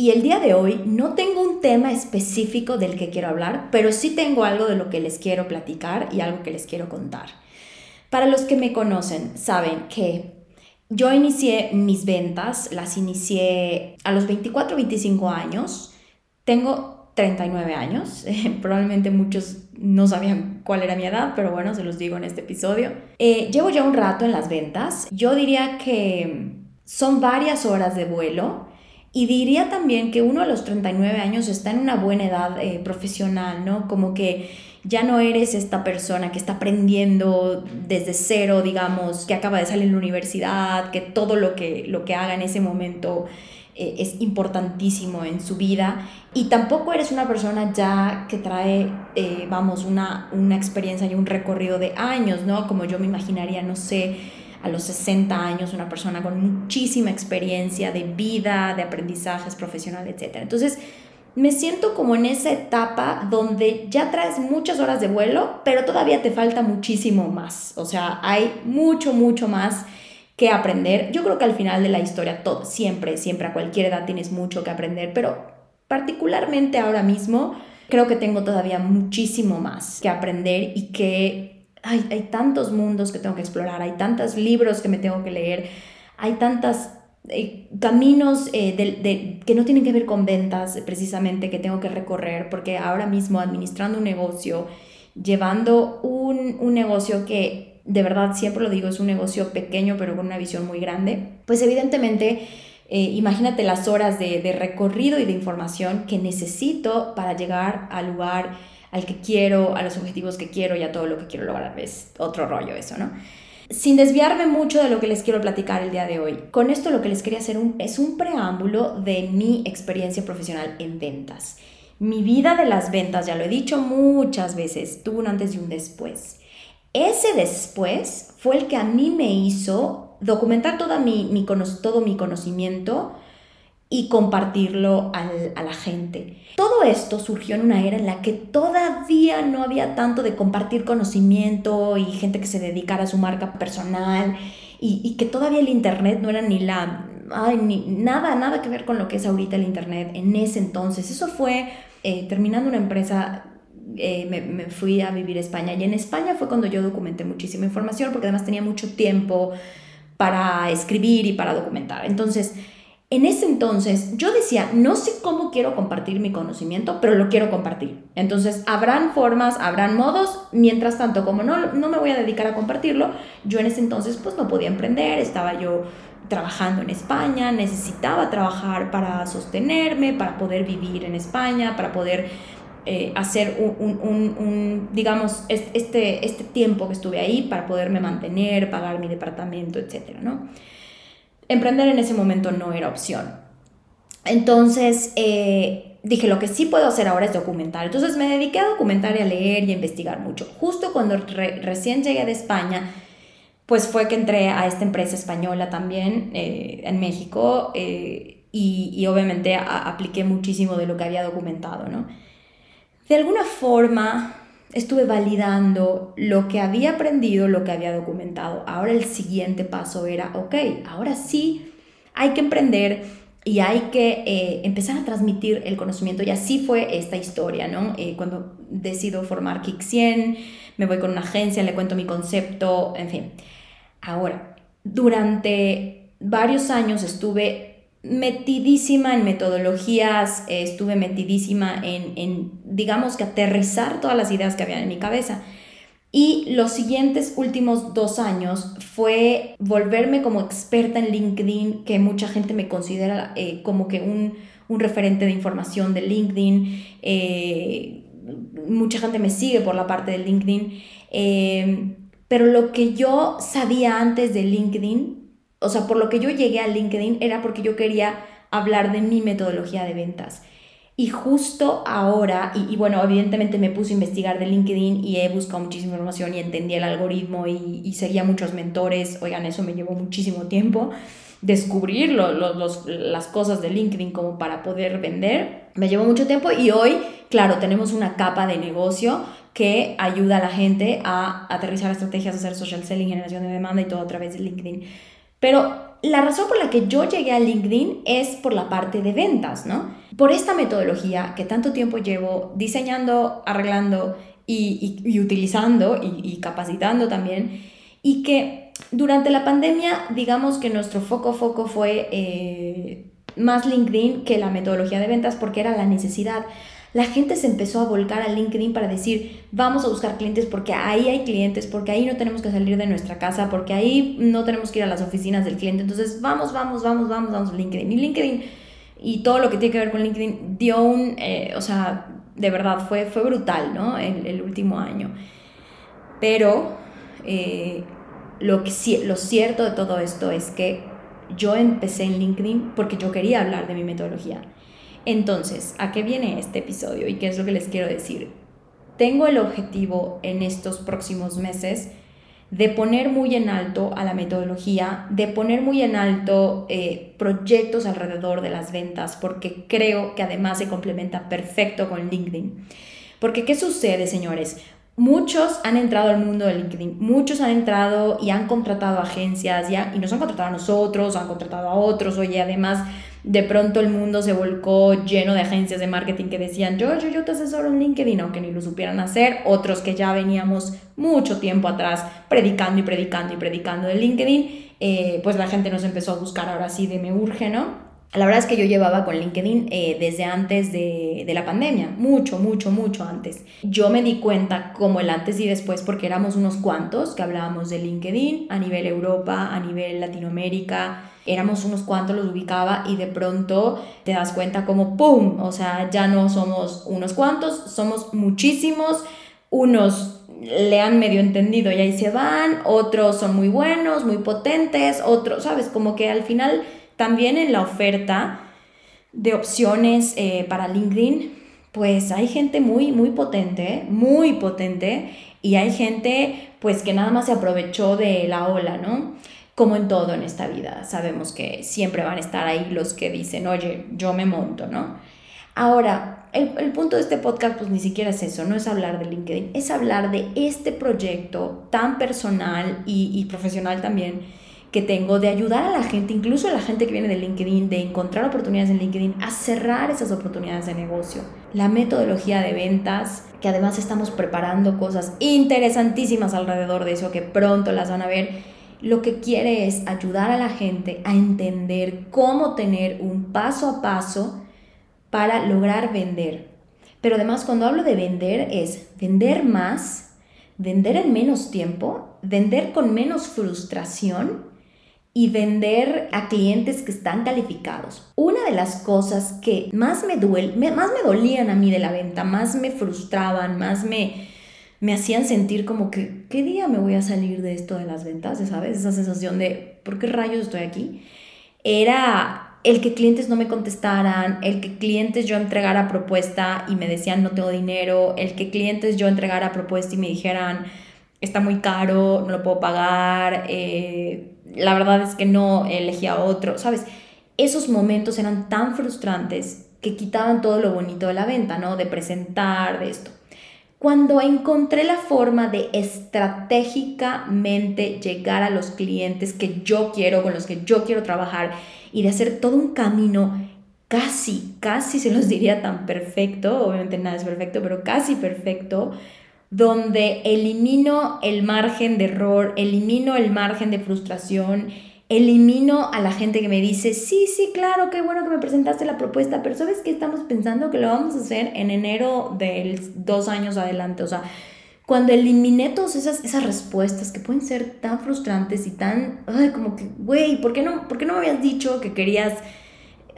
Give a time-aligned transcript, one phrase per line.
[0.00, 3.92] y el día de hoy no tengo un tema específico del que quiero hablar, pero
[3.92, 7.26] sí tengo algo de lo que les quiero platicar y algo que les quiero contar.
[8.08, 10.32] Para los que me conocen, saben que
[10.88, 15.92] yo inicié mis ventas, las inicié a los 24, 25 años.
[16.44, 18.24] Tengo 39 años.
[18.62, 22.40] probablemente muchos no sabían cuál era mi edad, pero bueno, se los digo en este
[22.40, 22.92] episodio.
[23.18, 25.08] Eh, llevo ya un rato en las ventas.
[25.10, 26.54] Yo diría que
[26.86, 28.69] son varias horas de vuelo
[29.12, 32.80] y diría también que uno a los 39 años está en una buena edad eh,
[32.82, 33.88] profesional, ¿no?
[33.88, 34.50] Como que
[34.84, 39.86] ya no eres esta persona que está aprendiendo desde cero, digamos, que acaba de salir
[39.86, 43.26] de la universidad, que todo lo que, lo que haga en ese momento
[43.74, 46.08] eh, es importantísimo en su vida.
[46.32, 51.26] Y tampoco eres una persona ya que trae, eh, vamos, una, una experiencia y un
[51.26, 52.68] recorrido de años, ¿no?
[52.68, 54.16] Como yo me imaginaría, no sé,
[54.62, 60.36] a los 60 años, una persona con muchísima experiencia de vida, de aprendizajes profesional, etc.
[60.36, 60.78] Entonces,
[61.34, 66.22] me siento como en esa etapa donde ya traes muchas horas de vuelo, pero todavía
[66.22, 67.72] te falta muchísimo más.
[67.76, 69.86] O sea, hay mucho, mucho más
[70.36, 71.12] que aprender.
[71.12, 74.32] Yo creo que al final de la historia, todo, siempre, siempre, a cualquier edad tienes
[74.32, 75.46] mucho que aprender, pero
[75.86, 77.56] particularmente ahora mismo,
[77.88, 81.49] creo que tengo todavía muchísimo más que aprender y que
[81.82, 85.68] hay, tantos mundos que tengo que explorar, hay tantos libros que me tengo que leer,
[86.16, 86.76] hay tantos
[87.28, 92.50] eh, caminos eh, que no tienen que ver con ventas precisamente que tengo que recorrer,
[92.50, 94.66] porque ahora mismo administrando un negocio,
[95.20, 100.14] llevando un, un negocio que de verdad siempre lo digo, es un negocio pequeño pero
[100.16, 102.46] con una visión muy grande, pues evidentemente...
[102.92, 108.08] Eh, imagínate las horas de, de, recorrido y de información que necesito para llegar al
[108.08, 108.56] lugar
[108.90, 111.78] al que quiero, a los objetivos que quiero y a todo lo que quiero lograr.
[111.78, 113.10] Es otro rollo eso, ¿no?
[113.70, 116.90] Sin desviarme mucho de lo que les quiero platicar el día de hoy, con esto
[116.90, 121.58] lo que les quería hacer es un preámbulo de mi experiencia profesional en ventas.
[122.00, 125.58] Mi vida de las ventas, ya lo he dicho muchas veces, tuvo un antes y
[125.58, 126.40] un después.
[126.92, 131.46] Ese después fue el que a mí me hizo documentar toda mi, mi,
[131.80, 133.12] todo mi conocimiento,
[133.92, 136.36] y compartirlo a la gente.
[136.54, 140.84] Todo esto surgió en una era en la que todavía no había tanto de compartir
[140.84, 144.36] conocimiento y gente que se dedicara a su marca personal
[144.78, 147.06] y, que todavía el Internet no era ni la...
[147.60, 151.10] ni, nada, nada que ver con lo que es ahorita el Internet en ese entonces.
[151.10, 151.70] Eso fue
[152.04, 153.46] eh, terminando una empresa
[153.96, 157.24] eh, me, me, fui a vivir a España y en España fue cuando yo documenté
[157.24, 159.50] muchísima información porque además tenía mucho tiempo
[160.16, 162.04] para escribir y para documentar.
[162.04, 162.54] Entonces,
[163.12, 167.50] en ese entonces yo decía, no sé cómo quiero compartir mi conocimiento, pero lo quiero
[167.50, 168.04] compartir.
[168.14, 170.46] Entonces, habrán formas, habrán modos.
[170.52, 173.10] Mientras tanto, como no, no me voy a dedicar a compartirlo,
[173.44, 175.82] yo en ese entonces pues no podía emprender, estaba yo
[176.28, 182.28] trabajando en España, necesitaba trabajar para sostenerme, para poder vivir en España, para poder
[182.86, 188.70] eh, hacer un, un, un, digamos, este, este tiempo que estuve ahí, para poderme mantener,
[188.70, 190.48] pagar mi departamento, etcétera, ¿no?
[191.50, 193.34] Emprender en ese momento no era opción.
[194.24, 197.86] Entonces eh, dije, lo que sí puedo hacer ahora es documentar.
[197.86, 200.46] Entonces me dediqué a documentar y a leer y a investigar mucho.
[200.58, 202.92] Justo cuando recién llegué de España,
[203.66, 209.54] pues fue que entré a esta empresa española también eh, en México eh, y, obviamente
[209.54, 212.06] apliqué muchísimo de lo que había documentado, ¿no?
[213.08, 214.39] De alguna forma
[214.72, 218.64] estuve validando lo que había aprendido, lo que había documentado.
[218.66, 220.54] Ahora el siguiente paso era, ok,
[220.86, 221.72] ahora sí
[222.14, 223.04] hay que emprender
[223.44, 226.22] y hay que eh, empezar a transmitir el conocimiento.
[226.22, 227.94] Y así fue esta historia, ¿no?
[227.96, 230.36] Eh, cuando decido formar Kick 100,
[230.76, 233.32] me voy con una agencia, le cuento mi concepto, en fin.
[234.02, 237.69] Ahora, durante varios años estuve
[238.02, 244.80] metidísima en metodologías, eh, estuve metidísima en, digamos que aterrizar todas las ideas que había
[244.80, 245.42] en mi cabeza.
[246.12, 252.52] Y los siguientes últimos dos años fue volverme como experta en LinkedIn, que mucha gente
[252.52, 254.34] me considera eh, como que un,
[254.78, 256.84] referente de información de LinkedIn.
[257.02, 258.04] Eh,
[258.68, 260.82] mucha gente me sigue por la parte de LinkedIn.
[262.28, 265.19] pero lo que yo sabía antes de LinkedIn
[265.60, 269.00] o sea, por lo que yo llegué a LinkedIn era porque yo quería hablar de
[269.00, 270.42] mi metodología de ventas.
[270.96, 275.60] Y justo ahora, y, bueno, evidentemente me puse a investigar de LinkedIn y he buscado
[275.60, 279.18] muchísima información y entendí el algoritmo y, y seguía muchos mentores.
[279.22, 280.90] Oigan, eso me llevó muchísimo tiempo.
[281.40, 285.70] Descubrir las cosas de LinkedIn como para poder vender.
[285.74, 286.98] Me llevó mucho tiempo y hoy,
[287.30, 289.24] claro, tenemos una capa de negocio
[289.54, 293.86] que ayuda a la gente a aterrizar estrategias, hacer social selling, generación de demanda y
[293.86, 294.82] todo a través de LinkedIn.
[295.40, 299.12] Pero la razón por la que yo llegué a LinkedIn es por la parte de
[299.12, 299.94] ventas, ¿no?
[300.16, 304.16] Por esta metodología que tanto tiempo llevo diseñando, arreglando
[304.46, 307.62] y, utilizando y, capacitando también,
[308.02, 314.38] y que durante la pandemia, digamos que nuestro foco, foco fue eh, más LinkedIn que
[314.38, 316.44] la metodología de ventas porque era la necesidad
[316.92, 320.72] la gente se empezó a volcar a LinkedIn para decir, vamos a buscar clientes porque
[320.72, 324.44] ahí hay clientes, porque ahí no tenemos que salir de nuestra casa, porque ahí no
[324.44, 325.82] tenemos que ir a las oficinas del cliente.
[325.82, 327.92] Entonces, vamos, vamos, vamos, vamos, vamos a LinkedIn.
[327.92, 328.42] Y LinkedIn
[329.02, 332.06] y todo lo que tiene que ver con LinkedIn dio un, eh, o sea,
[332.36, 333.96] de verdad, fue, fue brutal, ¿no?
[333.96, 335.10] El, el último año.
[336.20, 336.76] Pero
[337.24, 337.84] eh,
[338.40, 338.72] lo, que,
[339.04, 340.82] lo cierto de todo esto es que
[341.36, 344.42] yo empecé en LinkedIn porque yo quería hablar de mi metodología.
[345.06, 348.30] Entonces, ¿a qué viene este episodio y qué es lo que les quiero decir?
[348.96, 351.88] Tengo el objetivo en estos próximos meses
[352.50, 357.86] de poner muy en alto a la metodología, de poner muy en alto eh, proyectos
[357.86, 362.66] alrededor de las ventas, porque creo que además se complementa perfecto con LinkedIn.
[363.20, 364.58] Porque ¿qué sucede, señores?
[364.96, 369.76] Muchos han entrado al mundo de LinkedIn, muchos han entrado y han contratado agencias y,
[369.76, 372.86] y nos han contratado a nosotros, han contratado a otros, oye, además
[373.22, 377.08] de pronto el mundo se volcó lleno de agencias de marketing que decían, yo, yo,
[377.08, 381.38] yo te asesoro en LinkedIn, aunque ni lo supieran hacer, otros que ya veníamos mucho
[381.38, 386.12] tiempo atrás predicando y predicando y predicando de LinkedIn, eh, pues la gente nos empezó
[386.12, 387.89] a buscar ahora sí de me urge, ¿no?
[388.12, 391.90] La verdad es que yo llevaba con LinkedIn eh, desde antes de, de, la pandemia,
[391.96, 393.44] mucho, mucho, mucho antes.
[393.62, 397.70] Yo me di cuenta como el antes y después porque éramos unos cuantos que hablábamos
[397.70, 403.06] de LinkedIn a nivel Europa, a nivel Latinoamérica, éramos unos cuantos, los ubicaba y de
[403.06, 405.40] pronto te das cuenta como ¡pum!
[405.40, 409.04] O sea, ya no somos unos cuantos, somos muchísimos,
[409.50, 415.02] unos le han medio entendido y ahí se van, otros son muy buenos, muy potentes,
[415.04, 415.68] otros, ¿sabes?
[415.68, 416.62] Como que al final
[417.00, 418.40] también en la oferta
[419.14, 421.32] de opciones eh, para LinkedIn,
[421.72, 427.24] pues hay gente muy, muy potente, muy potente, y hay gente pues que nada más
[427.24, 429.14] se aprovechó de la ola, ¿no?
[429.54, 433.10] como en todo en esta vida, sabemos que siempre van a estar ahí los que
[433.10, 434.96] dicen, oye, yo me monto, ¿no?
[435.54, 438.98] Ahora, el, el, punto de este podcast pues ni siquiera es eso, no es hablar
[438.98, 444.20] de LinkedIn, es hablar de este proyecto tan personal y, y profesional también
[444.70, 447.68] que tengo de ayudar a la gente, incluso a la gente que viene de LinkedIn,
[447.68, 451.22] de encontrar oportunidades en LinkedIn, a cerrar esas oportunidades de negocio.
[451.52, 457.72] La metodología de ventas, que además estamos preparando cosas interesantísimas alrededor de eso, que pronto
[457.72, 458.42] las van a ver
[458.80, 463.82] lo que quiere es ayudar a la gente a entender cómo tener un paso a
[463.82, 464.44] paso
[465.10, 466.48] para lograr vender.
[467.00, 470.12] Pero además cuando hablo de vender es vender más,
[470.58, 474.50] vender en menos tiempo, vender con menos frustración
[475.12, 478.10] y vender a clientes que están calificados.
[478.14, 481.90] Una de las cosas que más me, duele, más me dolían a mí de la
[481.90, 484.28] venta, más me frustraban, más me,
[484.78, 488.04] me hacían sentir como que, ¿qué día me voy a salir de esto de las
[488.04, 488.38] ventas?
[488.48, 488.78] ¿Sabes?
[488.78, 491.02] Esa sensación de, ¿por qué rayos estoy aquí?
[491.64, 496.86] Era el que clientes no me contestaran, el que clientes yo entregara propuesta y me
[496.86, 500.66] decían no tengo dinero, el que clientes yo entregara propuesta y me dijeran
[501.20, 506.22] está muy caro, no lo puedo pagar, eh, la verdad es que no elegí a
[506.22, 506.84] otro, ¿sabes?
[507.36, 511.76] Esos momentos eran tan frustrantes que quitaban todo lo bonito de la venta, ¿no?
[511.76, 513.12] De presentar, de esto.
[513.78, 520.44] Cuando encontré la forma de estratégicamente llegar a los clientes que yo quiero, con los
[520.44, 521.52] que yo quiero trabajar
[521.90, 523.48] y de hacer todo un camino
[523.88, 528.92] casi, casi se los diría tan perfecto, obviamente nada es perfecto, pero casi perfecto,
[529.50, 534.68] donde elimino el margen de error, elimino el margen de frustración,
[535.08, 538.84] elimino a la gente que me dice, sí, sí, claro, qué bueno que me presentaste
[538.84, 540.70] la propuesta, pero ¿sabes qué estamos pensando?
[540.70, 544.04] Que lo vamos a hacer en enero del dos años adelante.
[544.04, 544.22] O sea,
[544.86, 549.74] cuando eliminé todas esas, esas respuestas que pueden ser tan frustrantes y tan, ay, como
[549.74, 552.34] que, güey, ¿por, qué no, ¿por qué no me habías dicho que querías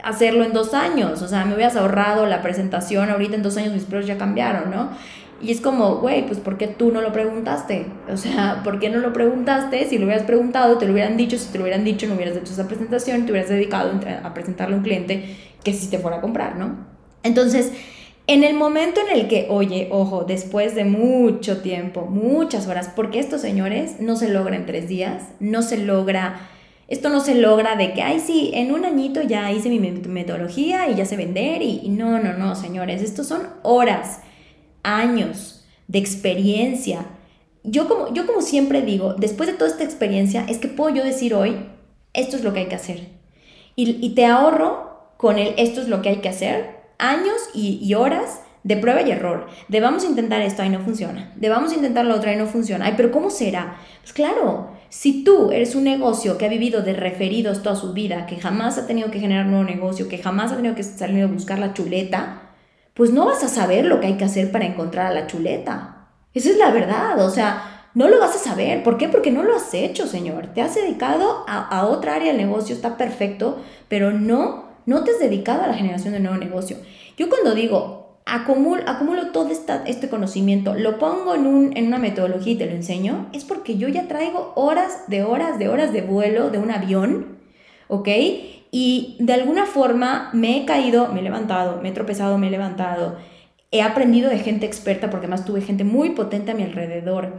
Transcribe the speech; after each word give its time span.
hacerlo 0.03 0.45
en 0.45 0.53
dos 0.53 0.73
años? 0.73 1.21
O 1.21 1.27
sea, 1.27 1.45
me 1.45 1.53
hubieras 1.53 1.75
ahorrado 1.75 2.25
la 2.25 2.41
presentación, 2.41 3.11
ahorita 3.11 3.35
en 3.35 3.43
dos 3.43 3.55
años 3.57 3.71
mis 3.71 3.83
precios 3.83 4.07
ya 4.07 4.17
cambiaron, 4.17 4.71
¿no? 4.71 4.89
Y 5.43 5.51
es 5.51 5.59
como, 5.59 5.97
güey, 5.97 6.25
pues 6.25 6.39
¿por 6.39 6.57
qué 6.57 6.67
tú 6.67 6.91
no 6.91 7.01
lo 7.01 7.11
preguntaste? 7.11 7.85
O 8.11 8.17
sea, 8.17 8.61
¿por 8.63 8.79
qué 8.79 8.89
no 8.89 8.99
lo 8.99 9.11
preguntaste? 9.11 9.87
Si 9.89 9.97
lo 9.97 10.05
hubieras 10.05 10.23
preguntado, 10.23 10.77
te 10.77 10.85
lo 10.85 10.93
hubieran 10.93 11.17
dicho, 11.17 11.37
si 11.37 11.51
te 11.51 11.57
lo 11.57 11.65
hubieran 11.65 11.83
dicho, 11.83 12.07
no 12.07 12.15
hubieras 12.15 12.37
hecho 12.37 12.53
esa 12.53 12.67
presentación, 12.67 13.25
te 13.25 13.31
hubieras 13.31 13.49
dedicado 13.49 13.91
a 14.23 14.33
presentarle 14.33 14.75
a 14.75 14.77
un 14.77 14.83
cliente 14.83 15.35
que 15.63 15.73
sí 15.73 15.89
te 15.89 15.99
fuera 15.99 16.17
a 16.17 16.21
comprar, 16.21 16.57
¿no? 16.57 16.77
Entonces, 17.23 17.71
en 18.25 18.45
el 18.45 18.53
momento 18.53 19.01
en 19.01 19.17
el 19.17 19.27
que, 19.27 19.47
oye, 19.49 19.89
ojo, 19.91 20.23
después 20.23 20.75
de 20.75 20.85
mucho 20.85 21.61
tiempo, 21.61 22.05
muchas 22.05 22.67
horas, 22.67 22.89
porque 22.95 23.19
estos 23.19 23.41
señores 23.41 23.99
no 23.99 24.15
se 24.15 24.29
logra 24.29 24.55
en 24.55 24.65
tres 24.65 24.87
días, 24.87 25.23
no 25.41 25.61
se 25.61 25.77
logra, 25.77 26.39
esto 26.87 27.09
no 27.09 27.19
se 27.19 27.35
logra 27.35 27.75
de 27.75 27.91
que, 27.91 28.01
ay, 28.01 28.21
sí, 28.21 28.51
en 28.53 28.71
un 28.71 28.85
añito 28.85 29.21
ya 29.23 29.51
hice 29.51 29.67
mi 29.67 29.79
metodología 29.79 30.89
y 30.89 30.95
ya 30.95 31.05
sé 31.05 31.17
vender 31.17 31.61
y, 31.61 31.89
no, 31.89 32.17
no, 32.19 32.33
no, 32.33 32.55
señores, 32.55 33.01
estos 33.01 33.27
son 33.27 33.41
horas, 33.61 34.21
años 34.83 35.65
de 35.87 35.99
experiencia. 35.99 37.05
Yo 37.63 37.87
como, 37.87 38.13
yo 38.13 38.27
como 38.27 38.41
siempre 38.41 38.81
digo, 38.81 39.13
después 39.13 39.47
de 39.47 39.55
toda 39.55 39.71
esta 39.71 39.83
experiencia, 39.83 40.45
es 40.47 40.57
que 40.57 40.67
puedo 40.67 40.95
yo 40.95 41.03
decir 41.03 41.33
hoy, 41.33 41.65
esto 42.13 42.35
es 42.35 42.43
lo 42.43 42.53
que 42.53 42.59
hay 42.59 42.67
que 42.67 42.75
hacer. 42.75 43.07
Y, 43.75 44.05
y 44.05 44.13
te 44.13 44.25
ahorro 44.25 45.15
con 45.17 45.39
el 45.39 45.53
esto 45.57 45.81
es 45.81 45.87
lo 45.87 46.01
que 46.01 46.09
hay 46.09 46.17
que 46.17 46.29
hacer 46.29 46.83
años 47.03 47.35
y, 47.53 47.93
horas 47.93 48.41
de 48.63 48.77
prueba 48.77 49.01
y 49.01 49.11
error, 49.11 49.47
de 49.67 49.81
vamos 49.81 50.05
a 50.05 50.07
intentar 50.07 50.41
esto, 50.41 50.63
y 50.63 50.69
no 50.69 50.79
funciona, 50.79 51.33
de 51.35 51.49
vamos 51.49 51.73
a 51.73 51.75
intentar 51.75 52.05
lo 52.05 52.15
otro, 52.15 52.31
y 52.31 52.35
no 52.37 52.45
funciona, 52.45 52.85
ay, 52.85 52.93
pero 52.95 53.11
¿cómo 53.11 53.29
será? 53.29 53.77
Pues 54.01 54.13
claro, 54.13 54.69
si 54.87 55.23
tú 55.25 55.51
eres 55.51 55.75
un 55.75 55.83
negocio 55.83 56.37
que 56.37 56.45
ha 56.45 56.49
vivido 56.49 56.81
de 56.81 56.93
referidos 56.93 57.61
toda 57.61 57.75
su 57.75 57.93
vida, 57.93 58.25
que 58.25 58.37
jamás 58.37 58.77
ha 58.77 58.87
tenido 58.87 59.11
que 59.11 59.19
generar 59.19 59.45
un 59.45 59.51
nuevo 59.51 59.65
negocio, 59.65 60.07
que 60.07 60.17
jamás 60.17 60.53
ha 60.53 60.55
tenido 60.55 60.75
que 60.75 60.83
salir 60.83 61.23
a 61.23 61.27
buscar 61.27 61.59
la 61.59 61.73
chuleta, 61.73 62.42
pues 62.93 63.11
no 63.11 63.25
vas 63.25 63.43
a 63.43 63.47
saber 63.47 63.85
lo 63.85 63.99
que 63.99 64.07
hay 64.07 64.17
que 64.17 64.25
hacer 64.25 64.51
para 64.51 64.65
encontrar 64.65 65.07
a 65.07 65.13
la 65.13 65.27
chuleta. 65.27 66.07
Esa 66.33 66.49
es 66.49 66.57
la 66.57 66.71
verdad, 66.71 67.19
o 67.25 67.29
sea, 67.29 67.89
no 67.93 68.09
lo 68.09 68.19
vas 68.19 68.35
a 68.35 68.39
saber. 68.39 68.83
¿Por 68.83 68.97
qué? 68.97 69.07
Porque 69.07 69.31
no 69.31 69.43
lo 69.43 69.55
has 69.55 69.73
hecho, 69.73 70.07
señor. 70.07 70.47
Te 70.47 70.61
has 70.61 70.75
dedicado 70.75 71.45
a, 71.47 71.67
a 71.67 71.85
otra 71.85 72.15
área 72.15 72.29
del 72.29 72.41
negocio, 72.41 72.75
está 72.75 72.97
perfecto, 72.97 73.59
pero 73.87 74.11
no 74.11 74.73
no 74.85 75.03
te 75.03 75.11
has 75.11 75.19
dedicado 75.19 75.63
a 75.63 75.67
la 75.67 75.73
generación 75.73 76.13
de 76.13 76.19
nuevo 76.19 76.37
negocio. 76.37 76.77
Yo 77.17 77.29
cuando 77.29 77.55
digo, 77.55 78.17
acumulo, 78.25 78.83
acumulo 78.87 79.31
todo 79.31 79.49
este 79.49 80.09
conocimiento, 80.09 80.73
lo 80.73 80.99
pongo 80.99 81.35
en, 81.35 81.47
un, 81.47 81.77
en 81.77 81.87
una 81.87 81.99
metodología 81.99 82.53
y 82.53 82.57
te 82.57 82.65
lo 82.65 82.73
enseño, 82.73 83.29
es 83.33 83.45
porque 83.45 83.77
yo 83.77 83.87
ya 83.87 84.07
traigo 84.07 84.53
horas 84.55 85.03
de 85.07 85.23
horas 85.23 85.59
de 85.59 85.69
horas 85.69 85.93
de 85.93 86.01
vuelo 86.01 86.49
de 86.49 86.57
un 86.57 86.71
avión, 86.71 87.37
¿ok? 87.87 88.09
Y 88.75 89.17
de 89.19 89.33
alguna 89.33 89.67
forma 89.67 90.31
me 90.33 90.57
he 90.57 90.65
caído, 90.65 91.09
me 91.09 91.19
he 91.19 91.23
levantado, 91.23 91.79
me 91.83 91.89
he 91.89 91.91
tropezado, 91.91 92.39
me 92.39 92.47
he 92.47 92.49
levantado. 92.49 93.17
He 93.69 93.83
aprendido 93.83 94.31
de 94.31 94.39
gente 94.39 94.65
experta 94.65 95.11
porque 95.11 95.27
además 95.27 95.45
tuve 95.45 95.61
gente 95.61 95.83
muy 95.83 96.09
potente 96.09 96.49
a 96.49 96.55
mi 96.55 96.63
alrededor 96.63 97.33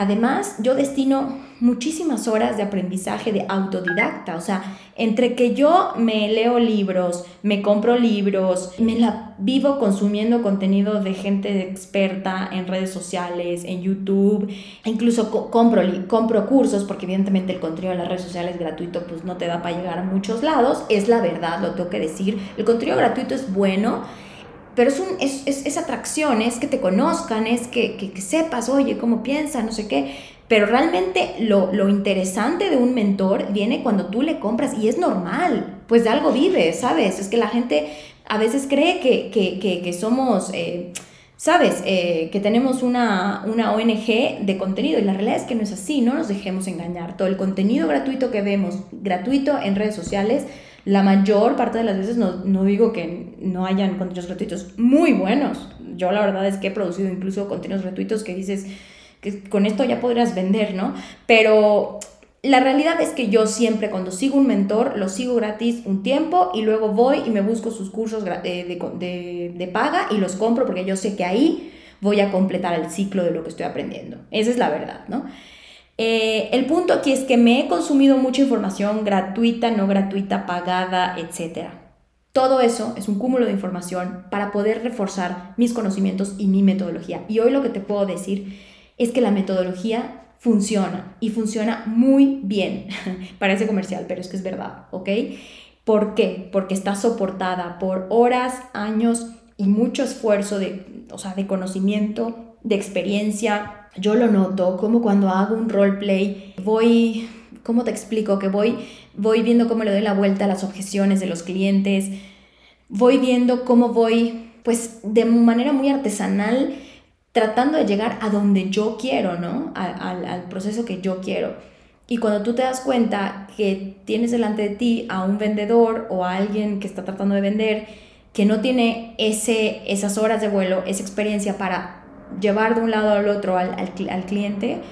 Además, 0.00 0.54
yo 0.60 0.76
destino 0.76 1.38
muchísimas 1.58 2.28
horas 2.28 2.56
de 2.56 2.62
aprendizaje 2.62 3.32
de 3.32 3.44
autodidacta, 3.48 4.36
o 4.36 4.40
sea, 4.40 4.62
entre 4.94 5.34
que 5.34 5.56
yo 5.56 5.94
me 5.96 6.28
leo 6.28 6.60
libros, 6.60 7.24
me 7.42 7.62
compro 7.62 7.98
libros, 7.98 8.74
me 8.78 8.96
la 8.96 9.34
vivo 9.38 9.80
consumiendo 9.80 10.40
contenido 10.40 11.02
de 11.02 11.14
gente 11.14 11.62
experta 11.68 12.48
en 12.52 12.68
redes 12.68 12.92
sociales, 12.92 13.64
en 13.64 13.82
YouTube, 13.82 14.48
incluso 14.84 15.50
compro, 15.50 15.82
compro 16.06 16.46
cursos, 16.46 16.84
porque 16.84 17.06
evidentemente 17.06 17.54
el 17.54 17.58
contenido 17.58 17.90
de 17.90 17.98
las 17.98 18.06
redes 18.06 18.22
sociales 18.22 18.56
gratuito 18.56 19.04
pues 19.04 19.24
no 19.24 19.36
te 19.36 19.48
da 19.48 19.62
para 19.62 19.76
llegar 19.76 19.98
a 19.98 20.04
muchos 20.04 20.44
lados, 20.44 20.84
es 20.90 21.08
la 21.08 21.20
verdad, 21.20 21.60
lo 21.60 21.72
tengo 21.72 21.90
que 21.90 21.98
decir, 21.98 22.38
el 22.56 22.64
contenido 22.64 22.96
gratuito 22.96 23.34
es 23.34 23.52
bueno 23.52 24.04
pero 24.78 24.92
es, 25.18 25.42
es, 25.44 25.66
es, 25.66 25.76
atracción, 25.76 26.40
es 26.40 26.60
que 26.60 26.68
te 26.68 26.78
conozcan, 26.78 27.48
es 27.48 27.66
que, 27.66 27.96
que, 27.96 28.20
sepas, 28.20 28.68
oye, 28.68 28.96
cómo 28.96 29.24
piensa, 29.24 29.60
no 29.64 29.72
sé 29.72 29.88
qué. 29.88 30.14
Pero 30.46 30.66
realmente 30.66 31.34
lo, 31.40 31.72
lo, 31.72 31.88
interesante 31.88 32.70
de 32.70 32.76
un 32.76 32.94
mentor 32.94 33.52
viene 33.52 33.82
cuando 33.82 34.06
tú 34.06 34.22
le 34.22 34.38
compras 34.38 34.74
y 34.80 34.86
es 34.86 34.96
normal, 34.96 35.80
pues 35.88 36.04
de 36.04 36.10
algo 36.10 36.30
vive, 36.30 36.72
¿sabes? 36.74 37.18
Es 37.18 37.26
que 37.26 37.36
la 37.36 37.48
gente 37.48 37.88
a 38.28 38.38
veces 38.38 38.66
cree 38.68 39.00
que, 39.00 39.30
que, 39.32 39.58
que 39.58 39.92
somos... 39.92 40.50
Eh, 40.54 40.92
¿Sabes? 41.36 41.82
Eh, 41.84 42.30
que 42.32 42.40
tenemos 42.40 42.82
una, 42.82 43.44
una, 43.46 43.72
ONG 43.72 44.40
de 44.40 44.56
contenido 44.58 44.98
y 44.98 45.02
la 45.02 45.12
realidad 45.12 45.36
es 45.36 45.44
que 45.44 45.54
no 45.54 45.62
es 45.62 45.70
así, 45.70 46.00
no 46.00 46.14
nos 46.14 46.26
dejemos 46.26 46.66
engañar. 46.66 47.16
Todo 47.16 47.28
el 47.28 47.36
contenido 47.36 47.86
gratuito 47.86 48.32
que 48.32 48.42
vemos, 48.42 48.78
gratuito 48.90 49.56
en 49.56 49.76
redes 49.76 49.94
sociales, 49.94 50.46
la 50.84 51.02
mayor 51.02 51.56
parte 51.56 51.78
de 51.78 51.84
las 51.84 51.98
veces 51.98 52.16
no, 52.16 52.64
digo 52.64 52.92
que 52.92 53.34
no 53.40 53.66
hayan 53.66 53.98
contenidos 53.98 54.26
gratuitos 54.26 54.78
muy 54.78 55.12
buenos. 55.12 55.68
Yo 55.96 56.12
la 56.12 56.20
verdad 56.20 56.46
es 56.46 56.56
que 56.56 56.68
he 56.68 56.70
producido 56.70 57.08
incluso 57.08 57.48
contenidos 57.48 57.82
gratuitos 57.82 58.24
que 58.24 58.34
dices 58.34 58.66
que 59.20 59.42
con 59.48 59.66
esto 59.66 59.84
ya 59.84 60.00
podrías 60.00 60.34
vender, 60.34 60.74
¿no? 60.74 60.94
Pero 61.26 61.98
la 62.42 62.60
realidad 62.60 63.00
es 63.00 63.10
que 63.10 63.28
yo 63.28 63.46
siempre 63.46 63.90
cuando 63.90 64.12
sigo 64.12 64.36
un 64.36 64.46
mentor 64.46 64.96
lo 64.96 65.08
sigo 65.08 65.34
gratis 65.34 65.82
un 65.84 66.02
tiempo 66.02 66.52
y 66.54 66.62
luego 66.62 66.88
voy 66.88 67.22
y 67.26 67.30
me 67.30 67.40
busco 67.40 67.70
sus 67.70 67.90
cursos 67.90 68.24
de, 68.24 68.30
de, 68.40 69.52
de, 69.54 69.66
paga 69.66 70.06
y 70.10 70.18
los 70.18 70.36
compro 70.36 70.64
porque 70.64 70.84
yo 70.84 70.96
sé 70.96 71.16
que 71.16 71.24
ahí 71.24 71.72
voy 72.00 72.20
a 72.20 72.30
completar 72.30 72.78
el 72.78 72.90
ciclo 72.90 73.24
de 73.24 73.32
lo 73.32 73.42
que 73.42 73.48
estoy 73.48 73.66
aprendiendo. 73.66 74.18
Esa 74.30 74.50
es 74.50 74.56
la 74.56 74.70
verdad, 74.70 75.04
¿no? 75.08 75.24
Eh, 76.00 76.50
el 76.52 76.66
punto 76.66 76.94
aquí 76.94 77.10
es 77.12 77.24
que 77.24 77.36
me 77.36 77.60
he 77.60 77.68
consumido 77.68 78.16
mucha 78.18 78.42
información 78.42 79.04
gratuita, 79.04 79.72
no 79.72 79.88
gratuita, 79.88 80.46
pagada, 80.46 81.16
etc. 81.18 81.70
Todo 82.32 82.60
eso 82.60 82.94
es 82.96 83.08
un 83.08 83.18
cúmulo 83.18 83.46
de 83.46 83.52
información 83.52 84.24
para 84.30 84.52
poder 84.52 84.84
reforzar 84.84 85.54
mis 85.56 85.72
conocimientos 85.72 86.36
y 86.38 86.46
mi 86.46 86.62
metodología. 86.62 87.24
Y 87.28 87.40
hoy 87.40 87.50
lo 87.50 87.62
que 87.62 87.68
te 87.68 87.80
puedo 87.80 88.06
decir 88.06 88.60
es 88.96 89.10
que 89.10 89.20
la 89.20 89.32
metodología 89.32 90.22
funciona 90.38 91.16
y 91.18 91.30
funciona 91.30 91.82
muy 91.86 92.40
bien. 92.44 92.86
Parece 93.40 93.66
comercial, 93.66 94.04
pero 94.06 94.20
es 94.20 94.28
que 94.28 94.36
es 94.36 94.44
verdad, 94.44 94.86
¿ok? 94.92 95.08
¿Por 95.82 96.14
qué? 96.14 96.48
Porque 96.52 96.74
está 96.74 96.94
soportada 96.94 97.80
por 97.80 98.06
horas, 98.10 98.54
años 98.72 99.26
y 99.56 99.64
mucho 99.64 100.04
esfuerzo 100.04 100.60
de, 100.60 101.06
o 101.10 101.18
sea, 101.18 101.34
de 101.34 101.48
conocimiento, 101.48 102.56
de 102.62 102.76
experiencia, 102.76 103.77
yo 103.96 104.14
lo 104.14 104.28
noto, 104.28 104.76
como 104.76 105.02
cuando 105.02 105.28
hago 105.28 105.54
un 105.54 105.68
roleplay, 105.68 106.54
voy, 106.62 107.28
¿cómo 107.62 107.84
te 107.84 107.90
explico? 107.90 108.38
Que 108.38 108.48
voy, 108.48 108.76
voy 109.16 109.42
viendo 109.42 109.68
cómo 109.68 109.84
le 109.84 109.92
doy 109.92 110.00
la 110.00 110.14
vuelta 110.14 110.44
a 110.44 110.48
las 110.48 110.64
objeciones 110.64 111.20
de 111.20 111.26
los 111.26 111.42
clientes, 111.42 112.10
voy 112.88 113.18
viendo 113.18 113.64
cómo 113.64 113.88
voy, 113.90 114.50
pues 114.62 115.00
de 115.02 115.24
manera 115.24 115.72
muy 115.72 115.88
artesanal, 115.88 116.74
tratando 117.32 117.78
de 117.78 117.86
llegar 117.86 118.18
a 118.20 118.30
donde 118.30 118.70
yo 118.70 118.96
quiero, 119.00 119.38
¿no? 119.38 119.72
Al, 119.74 120.24
al 120.24 120.42
proceso 120.48 120.84
que 120.84 121.00
yo 121.00 121.20
quiero. 121.20 121.54
Y 122.06 122.16
cuando 122.16 122.42
tú 122.42 122.54
te 122.54 122.62
das 122.62 122.80
cuenta 122.80 123.48
que 123.56 123.96
tienes 124.06 124.30
delante 124.30 124.62
de 124.62 124.74
ti 124.74 125.06
a 125.10 125.24
un 125.24 125.36
vendedor 125.36 126.06
o 126.08 126.24
a 126.24 126.36
alguien 126.36 126.80
que 126.80 126.86
está 126.86 127.04
tratando 127.04 127.34
de 127.34 127.42
vender, 127.42 127.86
que 128.32 128.46
no 128.46 128.60
tiene 128.60 129.14
ese, 129.18 129.82
esas 129.92 130.16
horas 130.16 130.40
de 130.40 130.48
vuelo, 130.48 130.82
esa 130.86 131.02
experiencia 131.02 131.58
para 131.58 131.97
llevar 132.40 132.74
de 132.74 132.82
un 132.82 132.90
lado 132.90 133.12
al 133.12 133.28
otro 133.28 133.56
al, 133.56 133.74
al, 133.78 134.24
cliente, 134.24 134.82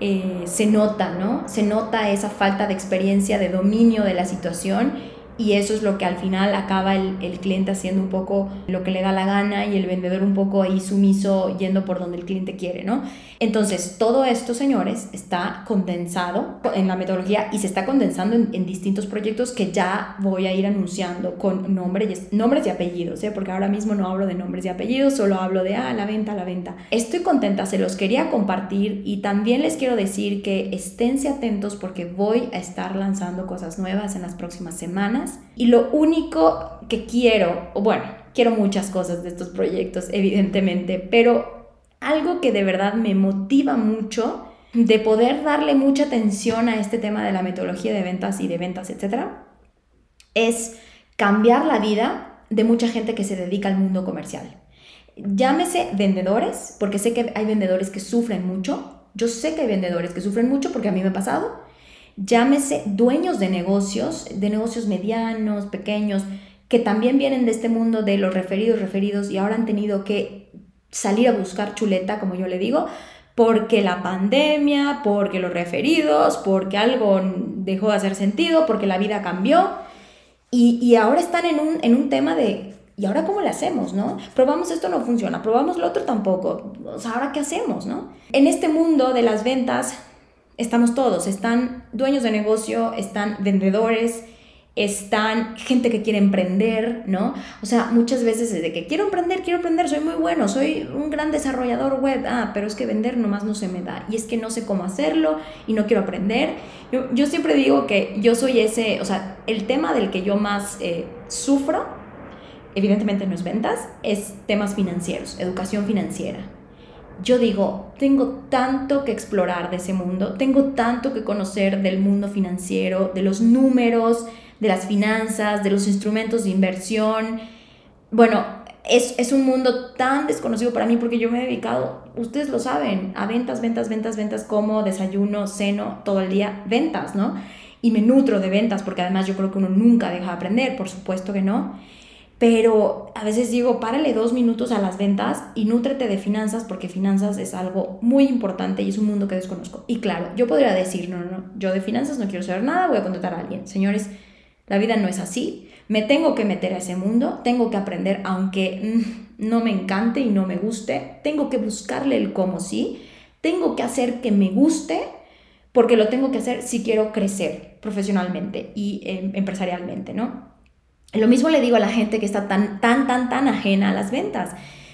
eh, 0.00 0.42
se 0.44 0.66
nota, 0.66 1.10
¿no? 1.10 1.48
Se 1.48 1.62
nota 1.62 2.10
esa 2.10 2.30
falta 2.30 2.66
de 2.66 2.74
experiencia, 2.74 3.38
de 3.38 3.48
dominio 3.48 4.02
de 4.02 4.14
la 4.14 4.24
situación 4.24 4.92
y 5.40 5.54
eso 5.54 5.72
es 5.72 5.82
lo 5.82 5.96
que 5.96 6.04
al 6.04 6.16
final 6.16 6.54
acaba 6.54 6.94
el, 6.94 7.16
el, 7.22 7.40
cliente 7.40 7.70
haciendo 7.70 8.02
un 8.02 8.10
poco 8.10 8.50
lo 8.66 8.84
que 8.84 8.90
le 8.90 9.00
da 9.00 9.10
la 9.10 9.24
gana 9.24 9.64
y 9.64 9.74
el 9.74 9.86
vendedor 9.86 10.22
un 10.22 10.34
poco 10.34 10.62
ahí 10.62 10.80
sumiso 10.80 11.56
yendo 11.56 11.86
por 11.86 11.98
donde 11.98 12.18
el 12.18 12.26
cliente 12.26 12.56
quiere, 12.56 12.84
¿no? 12.84 13.02
Entonces, 13.38 13.96
todo 13.98 14.26
esto, 14.26 14.52
señores, 14.52 15.08
está 15.14 15.64
condensado 15.66 16.60
en 16.74 16.88
la 16.88 16.96
metodología 16.96 17.48
y 17.52 17.58
se 17.58 17.68
está 17.68 17.86
condensando 17.86 18.36
en, 18.36 18.66
distintos 18.66 19.06
proyectos 19.06 19.52
que 19.52 19.72
ya 19.72 20.16
voy 20.18 20.46
a 20.46 20.52
ir 20.52 20.66
anunciando 20.66 21.36
con 21.36 21.74
nombres, 21.74 22.30
nombres 22.32 22.66
y 22.66 22.70
apellidos, 22.70 23.24
¿eh? 23.24 23.30
Porque 23.30 23.50
ahora 23.50 23.68
mismo 23.68 23.94
no 23.94 24.08
hablo 24.08 24.26
de 24.26 24.34
nombres 24.34 24.66
y 24.66 24.68
apellidos, 24.68 25.16
solo 25.16 25.36
hablo 25.36 25.64
de, 25.64 25.74
ah, 25.74 25.94
la 25.94 26.04
venta, 26.04 26.34
la 26.34 26.44
venta. 26.44 26.76
Estoy 26.90 27.20
contenta, 27.20 27.64
se 27.64 27.78
los 27.78 27.96
quería 27.96 28.30
compartir 28.30 29.00
y 29.06 29.22
también 29.22 29.62
les 29.62 29.76
quiero 29.76 29.96
decir 29.96 30.42
que 30.42 30.68
esténse 30.74 31.30
atentos 31.30 31.76
porque 31.76 32.04
voy 32.04 32.50
a 32.52 32.58
estar 32.58 32.94
lanzando 32.94 33.46
cosas 33.46 33.78
nuevas 33.78 34.16
en 34.16 34.22
las 34.22 34.34
próximas 34.34 34.74
semanas 34.74 35.29
y 35.56 35.66
lo 35.66 35.90
único 35.90 36.80
que 36.88 37.06
quiero, 37.06 37.70
bueno, 37.74 38.04
quiero 38.34 38.50
muchas 38.52 38.90
cosas 38.90 39.22
de 39.22 39.28
estos 39.28 39.48
proyectos, 39.48 40.08
evidentemente, 40.12 40.98
pero 40.98 41.70
algo 42.00 42.40
que 42.40 42.52
de 42.52 42.64
verdad 42.64 42.94
me 42.94 43.14
motiva 43.14 43.76
mucho 43.76 44.46
de 44.72 44.98
poder 44.98 45.42
darle 45.42 45.74
mucha 45.74 46.04
atención 46.04 46.68
a 46.68 46.80
este 46.80 46.98
tema 46.98 47.24
de 47.24 47.32
la 47.32 47.42
metodología 47.42 47.92
de 47.92 48.02
ventas 48.02 48.40
y 48.40 48.48
de 48.48 48.58
ventas, 48.58 48.90
etcétera, 48.90 49.46
es 50.34 50.78
cambiar 51.16 51.66
la 51.66 51.78
vida 51.78 52.44
de 52.50 52.64
mucha 52.64 52.88
gente 52.88 53.14
que 53.14 53.24
se 53.24 53.36
dedica 53.36 53.68
al 53.68 53.76
mundo 53.76 54.04
comercial. 54.04 54.60
Llámese 55.16 55.90
vendedores, 55.94 56.76
porque 56.78 56.98
sé 56.98 57.12
que 57.12 57.32
hay 57.34 57.44
vendedores 57.44 57.90
que 57.90 58.00
sufren 58.00 58.46
mucho. 58.46 59.02
Yo 59.14 59.28
sé 59.28 59.54
que 59.54 59.62
hay 59.62 59.66
vendedores 59.66 60.12
que 60.12 60.20
sufren 60.20 60.48
mucho 60.48 60.72
porque 60.72 60.88
a 60.88 60.92
mí 60.92 61.02
me 61.02 61.08
ha 61.08 61.12
pasado 61.12 61.60
llámese 62.24 62.82
dueños 62.86 63.38
de 63.38 63.48
negocios, 63.48 64.26
de 64.34 64.50
negocios 64.50 64.86
medianos, 64.86 65.66
pequeños, 65.66 66.22
que 66.68 66.78
también 66.78 67.18
vienen 67.18 67.46
de 67.46 67.50
este 67.50 67.68
mundo 67.68 68.02
de 68.02 68.18
los 68.18 68.32
referidos, 68.32 68.80
referidos 68.80 69.30
y 69.30 69.38
ahora 69.38 69.56
han 69.56 69.66
tenido 69.66 70.04
que 70.04 70.50
salir 70.90 71.28
a 71.28 71.32
buscar 71.32 71.74
chuleta, 71.74 72.20
como 72.20 72.34
yo 72.34 72.46
le 72.46 72.58
digo, 72.58 72.86
porque 73.34 73.82
la 73.82 74.02
pandemia, 74.02 75.00
porque 75.02 75.40
los 75.40 75.52
referidos, 75.52 76.36
porque 76.38 76.78
algo 76.78 77.20
dejó 77.56 77.90
de 77.90 77.96
hacer 77.96 78.14
sentido, 78.14 78.66
porque 78.66 78.86
la 78.86 78.98
vida 78.98 79.22
cambió 79.22 79.70
y, 80.50 80.96
ahora 80.96 81.20
están 81.20 81.46
en 81.46 81.60
un, 81.60 81.78
en 81.82 81.94
un 81.94 82.08
tema 82.08 82.34
de, 82.34 82.74
¿y 82.96 83.06
ahora 83.06 83.24
cómo 83.24 83.40
le 83.40 83.48
hacemos, 83.48 83.92
no? 83.92 84.18
Probamos 84.34 84.70
esto, 84.72 84.88
no 84.88 85.00
funciona, 85.00 85.42
probamos 85.42 85.78
lo 85.78 85.86
otro 85.86 86.02
tampoco. 86.02 86.72
O 86.84 86.98
sea, 86.98 87.12
¿ahora 87.12 87.30
qué 87.32 87.40
hacemos, 87.40 87.86
no? 87.86 88.08
En 88.32 88.48
este 88.48 88.68
mundo 88.68 89.12
de 89.12 89.22
las 89.22 89.44
ventas 89.44 89.96
estamos 90.60 90.94
todos, 90.94 91.26
están 91.26 91.84
dueños 91.92 92.22
de 92.22 92.30
negocio, 92.30 92.92
están 92.92 93.38
vendedores, 93.40 94.24
están 94.76 95.56
gente 95.56 95.90
que 95.90 96.02
quiere 96.02 96.18
emprender, 96.18 97.02
¿no? 97.06 97.34
O 97.62 97.66
sea, 97.66 97.90
muchas 97.92 98.22
veces 98.22 98.52
es 98.52 98.62
de 98.62 98.72
que 98.72 98.86
quiero 98.86 99.04
emprender, 99.04 99.42
quiero 99.42 99.56
emprender, 99.56 99.88
soy 99.88 100.00
muy 100.00 100.14
bueno, 100.14 100.48
soy 100.48 100.88
un 100.94 101.10
gran 101.10 101.32
desarrollador 101.32 102.00
web, 102.00 102.24
ah, 102.26 102.50
pero 102.54 102.66
es 102.66 102.74
que 102.74 102.86
vender 102.86 103.16
nomás 103.16 103.42
no 103.42 103.54
se 103.54 103.68
me 103.68 103.82
da 103.82 104.06
y 104.08 104.16
es 104.16 104.24
que 104.24 104.36
no 104.36 104.50
sé 104.50 104.64
cómo 104.64 104.84
hacerlo 104.84 105.38
y 105.66 105.72
no 105.72 105.86
quiero 105.86 106.02
aprender. 106.02 106.54
Yo, 106.92 107.12
yo 107.12 107.26
siempre 107.26 107.54
digo 107.54 107.86
que 107.86 108.16
yo 108.20 108.34
soy 108.34 108.60
ese, 108.60 109.00
o 109.00 109.04
sea, 109.04 109.38
el 109.46 109.66
tema 109.66 109.92
del 109.92 110.10
que 110.10 110.22
yo 110.22 110.36
más 110.36 110.76
eh, 110.80 111.06
sufro, 111.28 111.86
evidentemente 112.74 113.26
no 113.26 113.34
es 113.34 113.42
ventas, 113.42 113.88
es 114.02 114.34
temas 114.46 114.74
financieros, 114.74 115.40
educación 115.40 115.86
financiera. 115.86 116.59
Yo 117.22 117.38
digo, 117.38 117.92
tengo 117.98 118.44
tanto 118.48 119.04
que 119.04 119.12
explorar 119.12 119.70
de 119.70 119.76
ese 119.76 119.92
mundo, 119.92 120.34
tengo 120.34 120.64
tanto 120.74 121.12
que 121.12 121.24
conocer 121.24 121.82
del 121.82 121.98
mundo 121.98 122.28
financiero, 122.28 123.10
de 123.14 123.22
los 123.22 123.40
números, 123.40 124.26
de 124.60 124.68
las 124.68 124.86
finanzas, 124.86 125.62
de 125.64 125.70
los 125.70 125.86
instrumentos 125.86 126.44
de 126.44 126.50
inversión. 126.50 127.40
Bueno, 128.10 128.44
es, 128.88 129.14
es, 129.18 129.32
un 129.32 129.44
mundo 129.44 129.92
tan 129.92 130.26
desconocido 130.26 130.72
para 130.72 130.86
mí 130.86 130.96
porque 130.96 131.18
yo 131.18 131.30
me 131.30 131.42
he 131.42 131.46
dedicado, 131.46 132.04
ustedes 132.16 132.48
lo 132.48 132.58
saben, 132.58 133.12
a 133.14 133.26
ventas, 133.26 133.60
ventas, 133.60 133.88
ventas, 133.88 134.16
ventas, 134.16 134.44
como 134.44 134.82
desayuno, 134.82 135.46
ceno, 135.46 136.00
todo 136.04 136.20
el 136.20 136.30
día, 136.30 136.62
ventas, 136.66 137.14
¿no? 137.14 137.34
Y 137.82 137.90
me 137.90 138.00
nutro 138.00 138.40
de 138.40 138.50
ventas 138.50 138.82
porque 138.82 139.02
además 139.02 139.26
yo 139.26 139.36
creo 139.36 139.50
que 139.50 139.58
uno 139.58 139.68
nunca 139.68 140.10
deja 140.10 140.26
de 140.26 140.32
aprender, 140.32 140.76
por 140.76 140.88
supuesto 140.88 141.32
que 141.32 141.42
no. 141.42 141.78
Pero 142.40 143.12
a 143.14 143.22
veces 143.22 143.50
digo, 143.50 143.80
párale 143.80 144.14
dos 144.14 144.32
minutos 144.32 144.72
a 144.72 144.80
las 144.80 144.96
ventas 144.96 145.44
y 145.54 145.66
nútrete 145.66 146.08
de 146.08 146.16
finanzas 146.16 146.64
porque 146.64 146.88
finanzas 146.88 147.36
es 147.36 147.52
algo 147.52 147.98
muy 148.00 148.24
importante 148.24 148.82
y 148.82 148.88
es 148.88 148.96
un 148.96 149.04
mundo 149.04 149.28
que 149.28 149.34
desconozco. 149.34 149.84
Y 149.86 149.98
claro, 149.98 150.30
yo 150.36 150.46
podría 150.46 150.72
decir, 150.72 151.10
no, 151.10 151.18
no, 151.18 151.30
no, 151.30 151.44
yo 151.58 151.70
de 151.70 151.82
finanzas 151.82 152.18
no 152.18 152.28
quiero 152.28 152.42
saber 152.42 152.62
nada, 152.62 152.88
voy 152.88 152.96
a 152.96 153.02
contratar 153.02 153.34
a 153.34 153.40
alguien. 153.40 153.68
Señores, 153.68 154.08
la 154.68 154.78
vida 154.78 154.96
no 154.96 155.06
es 155.06 155.18
así. 155.18 155.68
Me 155.88 156.00
tengo 156.00 156.34
que 156.34 156.46
meter 156.46 156.72
a 156.72 156.78
ese 156.78 156.96
mundo, 156.96 157.40
tengo 157.44 157.70
que 157.70 157.76
aprender, 157.76 158.22
aunque 158.24 159.02
mm, 159.36 159.46
no 159.46 159.60
me 159.60 159.70
encante 159.70 160.20
y 160.20 160.30
no 160.30 160.46
me 160.46 160.56
guste, 160.56 161.18
tengo 161.22 161.50
que 161.50 161.58
buscarle 161.58 162.16
el 162.16 162.32
cómo 162.32 162.58
sí, 162.58 163.02
tengo 163.42 163.76
que 163.76 163.82
hacer 163.82 164.22
que 164.22 164.32
me 164.32 164.48
guste, 164.48 165.02
porque 165.72 165.98
lo 165.98 166.08
tengo 166.08 166.30
que 166.30 166.38
hacer 166.38 166.62
si 166.62 166.82
quiero 166.82 167.12
crecer 167.12 167.76
profesionalmente 167.82 168.72
y 168.74 169.02
em, 169.04 169.32
empresarialmente, 169.34 170.14
¿no? 170.14 170.49
Lo 171.12 171.26
mismo 171.26 171.48
le 171.48 171.60
digo 171.60 171.76
a 171.76 171.80
la 171.80 171.88
gente 171.88 172.20
que 172.20 172.26
está 172.26 172.46
tan, 172.46 172.80
tan, 172.80 173.06
tan, 173.06 173.28
tan 173.28 173.48
ajena 173.48 173.90
a 173.90 173.94
las 173.94 174.10
ventas. 174.10 174.50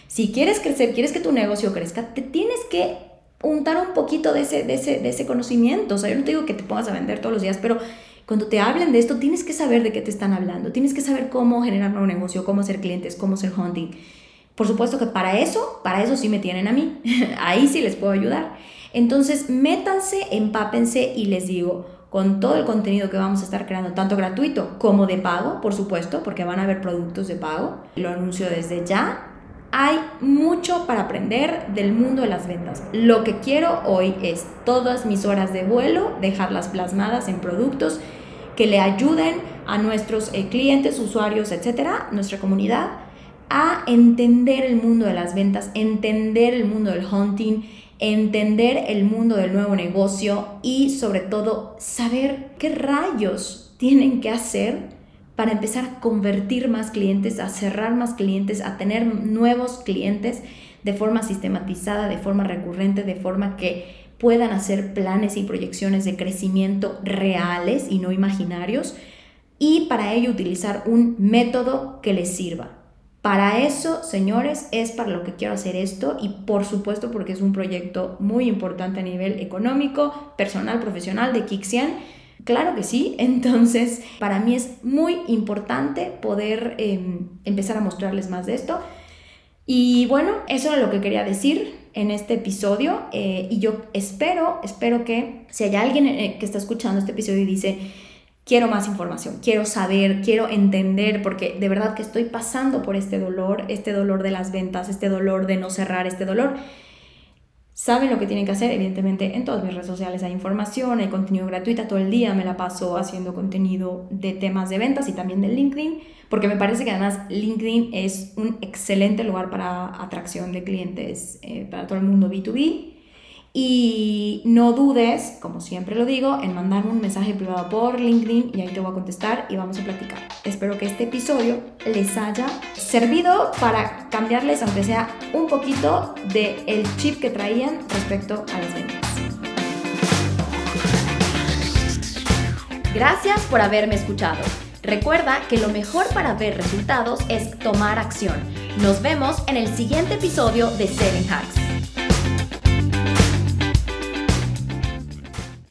Si 0.09 0.33
quieres 0.33 0.61
crecer, 0.61 0.95
quieres 0.95 1.13
que 1.13 1.21
tu 1.21 1.33
negocio 1.33 1.73
crezca, 1.73 2.15
te 2.15 2.23
tienes 2.23 2.59
que 2.71 2.97
untar 3.43 3.77
un 3.77 3.93
poquito 3.93 4.33
de 4.33 4.43
ese, 4.43 4.63
de 4.63 4.75
ese, 4.75 4.99
de 4.99 5.09
ese 5.11 5.27
conocimiento. 5.27 5.97
O 5.97 5.99
sea, 5.99 6.11
yo 6.11 6.17
no 6.17 6.25
te 6.25 6.31
digo 6.31 6.47
que 6.47 6.55
te 6.55 6.63
pongas 6.63 6.89
a 6.89 6.93
vender 6.93 7.21
todos 7.21 7.35
los 7.35 7.43
días, 7.43 7.59
pero 7.61 7.79
cuando 8.27 8.47
te 8.47 8.61
hablen 8.61 8.93
de 8.93 8.99
esto, 8.99 9.17
tienes 9.17 9.45
que 9.45 9.53
saber 9.53 9.83
de 9.83 9.93
qué 9.93 10.01
te 10.01 10.11
están 10.11 10.33
hablando, 10.33 10.73
tienes 10.73 10.95
que 10.95 11.01
saber 11.01 11.29
cómo 11.29 11.63
generar 11.63 11.97
un 11.97 12.09
negocio, 12.09 12.45
cómo 12.45 12.63
hacer 12.63 12.81
clientes, 12.81 13.15
cómo 13.15 13.35
hacer 13.35 13.53
hunting. 13.57 13.91
Por 14.55 14.67
supuesto 14.67 14.99
que 14.99 15.07
para 15.07 15.39
eso, 15.39 15.81
para 15.85 16.03
eso 16.03 16.17
sí 16.17 16.29
me 16.29 16.39
tienen 16.39 16.67
a 16.67 16.73
mí. 16.73 16.99
Ahí 17.39 17.69
sí 17.69 17.83
les 17.83 17.95
puedo 17.95 18.13
ayudar. 18.13 18.57
Entonces, 18.93 19.51
métanse, 19.51 20.27
empápense 20.31 21.13
y 21.15 21.27
les 21.27 21.47
digo, 21.47 21.87
con 22.11 22.41
todo 22.41 22.57
el 22.57 22.65
contenido 22.65 23.11
que 23.11 23.17
vamos 23.17 23.41
a 23.41 23.45
estar 23.45 23.67
creando, 23.67 23.93
tanto 23.93 24.17
gratuito 24.17 24.79
como 24.79 25.07
de 25.07 25.19
pago, 25.19 25.61
por 25.61 25.75
supuesto, 25.75 26.23
porque 26.23 26.45
van 26.45 26.61
a 26.61 26.63
haber 26.63 26.81
productos 26.81 27.29
de 27.29 27.35
pago. 27.35 27.79
Lo 27.97 28.09
anuncio 28.09 28.49
desde 28.49 28.87
ya. 28.87 29.33
Hay 29.73 29.99
mucho 30.21 30.87
para 30.87 31.03
aprender 31.03 31.67
del 31.75 31.93
mundo 31.93 32.23
de 32.23 32.29
las 32.29 32.47
ventas. 32.47 32.83
Lo 32.93 33.25
que 33.25 33.41
quiero 33.41 33.83
hoy 33.85 34.15
es 34.23 34.47
todas 34.65 35.04
mis 35.04 35.26
horas 35.26 35.52
de 35.52 35.65
vuelo, 35.65 36.13
dejarlas 36.21 36.69
plasmadas 36.69 37.28
en 37.28 37.41
productos 37.41 38.00
que 38.54 38.67
le 38.67 38.80
ayuden 38.80 39.41
a 39.67 39.78
nuestros 39.78 40.30
eh, 40.33 40.49
clientes, 40.49 40.99
usuarios, 40.99 41.52
etcétera, 41.52 42.09
nuestra 42.13 42.39
comunidad, 42.39 42.89
a 43.50 43.83
entender 43.87 44.65
el 44.65 44.76
mundo 44.76 45.07
de 45.07 45.13
las 45.13 45.35
ventas, 45.35 45.71
entender 45.75 46.54
el 46.54 46.65
mundo 46.65 46.91
del 46.91 47.04
hunting, 47.04 47.63
entender 47.99 48.85
el 48.89 49.04
mundo 49.04 49.37
del 49.37 49.52
nuevo 49.52 49.75
negocio 49.75 50.49
y 50.63 50.91
sobre 50.91 51.21
todo 51.21 51.76
saber 51.78 52.50
qué 52.59 52.71
rayos 52.71 53.75
tienen 53.78 54.21
que 54.21 54.30
hacer 54.30 54.95
para 55.35 55.52
empezar 55.52 55.85
a 55.85 56.00
convertir 56.00 56.69
más 56.69 56.91
clientes, 56.91 57.41
a 57.41 57.49
cerrar 57.49 57.95
más 57.95 58.15
clientes, 58.15 58.63
a 58.63 58.78
tener 58.78 59.06
nuevos 59.06 59.82
clientes 59.85 60.43
de 60.82 60.95
forma 60.95 61.23
sistematizada, 61.23 62.09
de 62.09 62.19
forma 62.19 62.45
recurrente, 62.45 63.02
de 63.02 63.17
forma 63.17 63.56
que 63.56 64.06
puedan 64.19 64.50
hacer 64.52 64.95
planes 64.95 65.37
y 65.37 65.43
proyecciones 65.43 66.04
de 66.04 66.17
crecimiento 66.17 66.99
reales 67.02 67.87
y 67.91 67.99
no 67.99 68.13
imaginarios 68.13 68.95
y 69.59 69.87
para 69.89 70.15
ello 70.15 70.30
utilizar 70.30 70.85
un 70.87 71.17
método 71.19 72.00
que 72.02 72.13
les 72.13 72.35
sirva. 72.35 72.75
Para 73.26 73.58
eso, 73.58 74.04
señores, 74.04 74.69
es 74.71 74.93
para 74.93 75.10
lo 75.10 75.25
que 75.25 75.34
quiero 75.34 75.54
hacer 75.54 75.75
esto 75.75 76.17
y 76.23 76.28
por 76.28 76.65
supuesto 76.65 77.10
porque 77.10 77.32
es 77.32 77.41
un 77.41 77.52
proyecto 77.52 78.17
muy 78.21 78.47
importante 78.47 79.00
a 79.00 79.02
nivel 79.02 79.41
económico, 79.41 80.32
personal, 80.39 80.78
profesional 80.78 81.32
de 81.32 81.45
Kixian. 81.45 81.91
Claro 82.45 82.76
que 82.76 82.84
sí, 82.84 83.17
entonces 83.19 84.04
para 84.21 84.39
mí 84.39 84.54
es 84.54 84.84
muy 84.84 85.23
importante 85.26 86.12
poder 86.23 86.76
em, 86.78 87.30
empezar 87.45 87.76
a 87.76 87.80
mostrarles 87.80 88.30
más 88.30 88.47
de 88.47 88.54
esto. 88.54 88.78
Y 89.67 90.06
bueno, 90.06 90.30
eso 90.47 90.73
es 90.73 90.80
lo 90.80 90.89
que 90.93 91.00
quería 91.00 91.25
decir 91.25 91.75
en 91.95 92.12
este 92.12 92.34
episodio 92.34 93.06
eh, 93.10 93.49
y 93.50 93.58
yo 93.58 93.86
espero, 93.93 94.60
espero 94.62 95.04
que 95.04 95.47
si 95.50 95.65
hay 95.65 95.75
alguien 95.75 96.06
eh, 96.06 96.36
que 96.39 96.47
está 96.47 96.58
escuchando 96.58 97.00
este 97.00 97.10
episodio 97.10 97.41
y 97.41 97.47
dice, 97.47 97.76
quiero 98.47 98.69
más 98.69 98.89
información, 98.89 99.41
quiero 99.43 99.67
saber, 99.67 100.23
quiero 100.23 100.49
entender, 100.49 101.21
porque 101.21 101.59
de 101.61 101.69
verdad 101.69 101.95
que 101.95 102.00
estoy 102.00 102.25
pasando 102.25 102.82
por 102.82 102.97
este 102.97 103.19
dolor, 103.19 103.65
este 103.69 103.93
dolor 103.93 104.23
de 104.23 104.30
las 104.30 104.52
ventas, 104.52 104.89
este 104.89 105.11
dolor 105.11 105.47
de 105.47 105.56
no 105.56 105.69
cerrar, 105.69 106.06
este 106.06 106.25
dolor. 106.25 106.54
Saben 107.75 108.09
lo 108.09 108.19
que 108.19 108.26
tienen 108.26 108.47
que 108.47 108.52
hacer, 108.52 108.71
evidentemente 108.71 109.37
en 109.37 109.45
todas 109.45 109.63
mis 109.63 109.75
redes 109.75 109.87
sociales 109.87 110.23
hay 110.23 110.32
información, 110.32 111.00
hay 111.00 111.09
contenido 111.09 111.47
gratuito, 111.47 111.82
todo 111.87 111.99
el 111.99 112.11
día 112.11 112.32
me 112.32 112.45
la 112.45 112.56
paso 112.56 112.97
haciendo 112.97 113.35
contenido 113.35 114.06
de 114.11 114.32
temas 114.32 114.71
de 114.71 114.78
ventas 114.78 115.09
y 115.09 115.13
también 115.13 115.43
de 115.43 115.49
LinkedIn 115.49 116.00
porque 116.28 116.49
me 116.49 116.56
parece 116.56 116.85
que 116.85 116.91
además 116.91 117.21
LinkedIn 117.28 117.91
es 117.93 118.32
un 118.37 118.59
excelente 118.61 119.23
lugar 119.25 119.50
para 119.50 120.02
atracción 120.02 120.52
de 120.52 120.65
clientes 120.65 121.39
eh, 121.43 121.67
para 121.71 121.87
todo 121.87 121.99
el 121.99 122.04
mundo 122.04 122.28
B2B. 122.28 122.96
Y 123.58 124.42
no 124.45 124.73
dudes, 124.73 125.38
como 125.40 125.62
siempre 125.62 125.95
lo 125.95 126.04
digo, 126.04 126.40
en 126.42 126.54
mandarme 126.54 126.90
un 126.90 127.00
mensaje 127.00 127.32
privado 127.32 127.71
por 127.71 127.99
LinkedIn 127.99 128.50
y 128.54 128.60
ahí 128.60 128.69
te 128.69 128.80
voy 128.80 128.90
a 128.90 128.92
contestar 128.92 129.47
y 129.49 129.56
vamos 129.56 129.78
a 129.78 129.82
platicar. 129.82 130.19
Espero 130.45 130.76
que 130.76 130.84
este 130.84 131.04
episodio 131.04 131.60
les 131.86 132.19
haya 132.19 132.49
servido 132.75 133.52
para 133.58 134.10
cambiarles, 134.10 134.62
aunque 134.62 134.84
sea 134.84 135.08
un 135.32 135.47
poquito, 135.47 136.14
del 136.34 136.56
el 136.66 136.97
chip 136.99 137.19
que 137.19 137.30
traían 137.30 137.78
respecto 137.88 138.45
a 138.52 138.58
las 138.60 138.75
ventas. 138.75 139.00
Gracias 142.95 143.40
por 143.47 143.62
haberme 143.62 143.95
escuchado. 143.95 144.45
Recuerda 144.82 145.40
que 145.49 145.56
lo 145.56 145.71
mejor 145.71 146.04
para 146.12 146.34
ver 146.34 146.58
resultados 146.58 147.21
es 147.30 147.58
tomar 147.58 147.99
acción. 147.99 148.36
Nos 148.82 149.00
vemos 149.00 149.42
en 149.47 149.56
el 149.56 149.69
siguiente 149.75 150.16
episodio 150.16 150.71
de 150.73 150.88
Selling 150.88 151.30
Hacks. 151.30 151.66